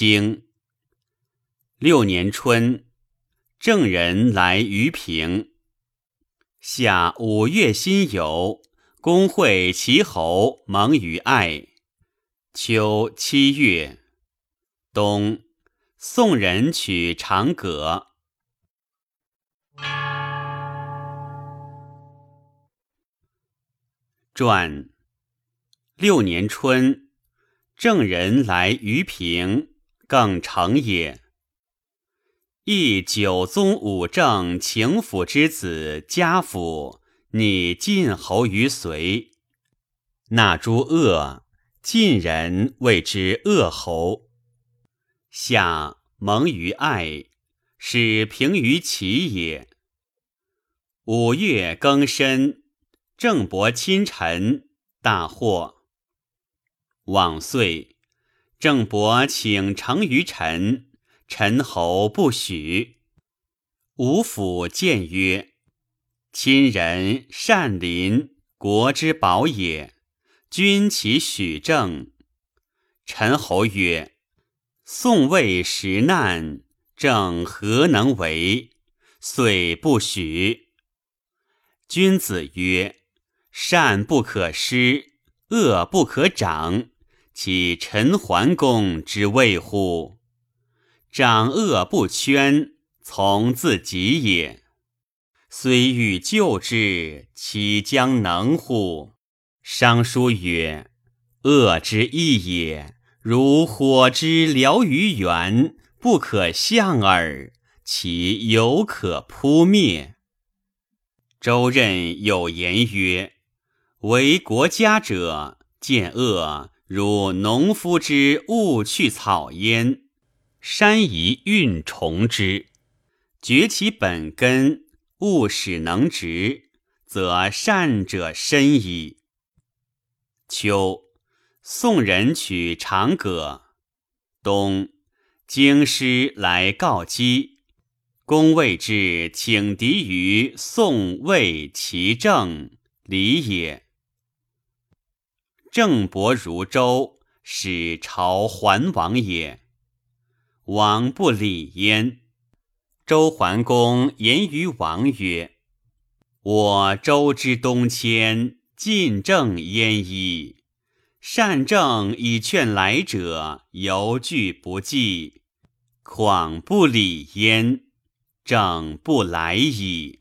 [0.00, 0.44] 经
[1.76, 2.86] 六年春，
[3.58, 5.52] 郑人来于平。
[6.58, 8.62] 夏五月辛酉，
[9.02, 11.66] 公会齐侯蒙于爱。
[12.54, 13.98] 秋七月，
[14.94, 15.42] 冬，
[15.98, 18.06] 宋人取长葛。
[24.32, 24.88] 传
[25.96, 27.10] 六年春，
[27.76, 29.74] 郑人来于平，
[30.10, 31.22] 更成也。
[32.64, 39.30] 亦九宗五正秦府之子家父，拟晋侯于隋。
[40.30, 41.46] 纳诸恶，
[41.80, 44.28] 晋人谓之恶侯。
[45.30, 47.26] 夏蒙于爱，
[47.78, 49.68] 使平于齐也。
[51.04, 52.64] 五月庚申。
[53.16, 54.70] 郑伯亲臣，
[55.00, 55.84] 大祸。
[57.04, 57.89] 往岁，
[58.60, 60.90] 郑伯请成于臣，
[61.26, 62.98] 陈侯不许。
[63.96, 65.54] 吴府谏曰
[66.30, 69.94] ：“亲人善邻，国之宝也。
[70.50, 72.10] 君其许正。”
[73.06, 74.16] 陈侯曰
[74.84, 76.60] ：“宋魏时难，
[76.94, 78.68] 郑何能为？
[79.20, 80.68] 遂不许。”
[81.88, 82.96] 君子曰。
[83.50, 85.14] 善不可施，
[85.48, 86.90] 恶不可长，
[87.42, 90.18] 岂陈桓公之谓乎？
[91.10, 94.62] 长恶不圈，从自己也。
[95.48, 99.14] 虽欲救之，其将能乎？
[99.62, 100.90] 商书曰
[101.44, 107.54] ：“恶之益也，如火之燎于原，不可向耳。
[107.82, 110.16] 其犹可扑灭。”
[111.40, 113.32] 周任有言曰。
[114.00, 120.02] 为国家者，见恶如农夫之勿去草焉，
[120.60, 122.66] 山移运虫之，
[123.40, 124.86] 绝其本根，
[125.18, 126.70] 勿使能植，
[127.06, 129.18] 则善者深矣。
[130.48, 131.04] 秋，
[131.62, 133.66] 宋人取长葛。
[134.42, 134.88] 冬，
[135.46, 137.60] 京师来告饥，
[138.24, 142.68] 公谓之请敌于宋魏齐郑，
[143.04, 143.86] 礼也。
[145.70, 149.60] 郑伯如周，使朝桓王也。
[150.64, 152.22] 王不礼焉。
[153.06, 155.52] 周桓公言于王曰
[156.42, 160.56] ：“我周之东迁，晋郑焉矣。
[161.20, 165.42] 善政以劝来者，犹惧不济。
[166.02, 167.84] 况不礼焉，
[168.44, 170.18] 郑不来矣。”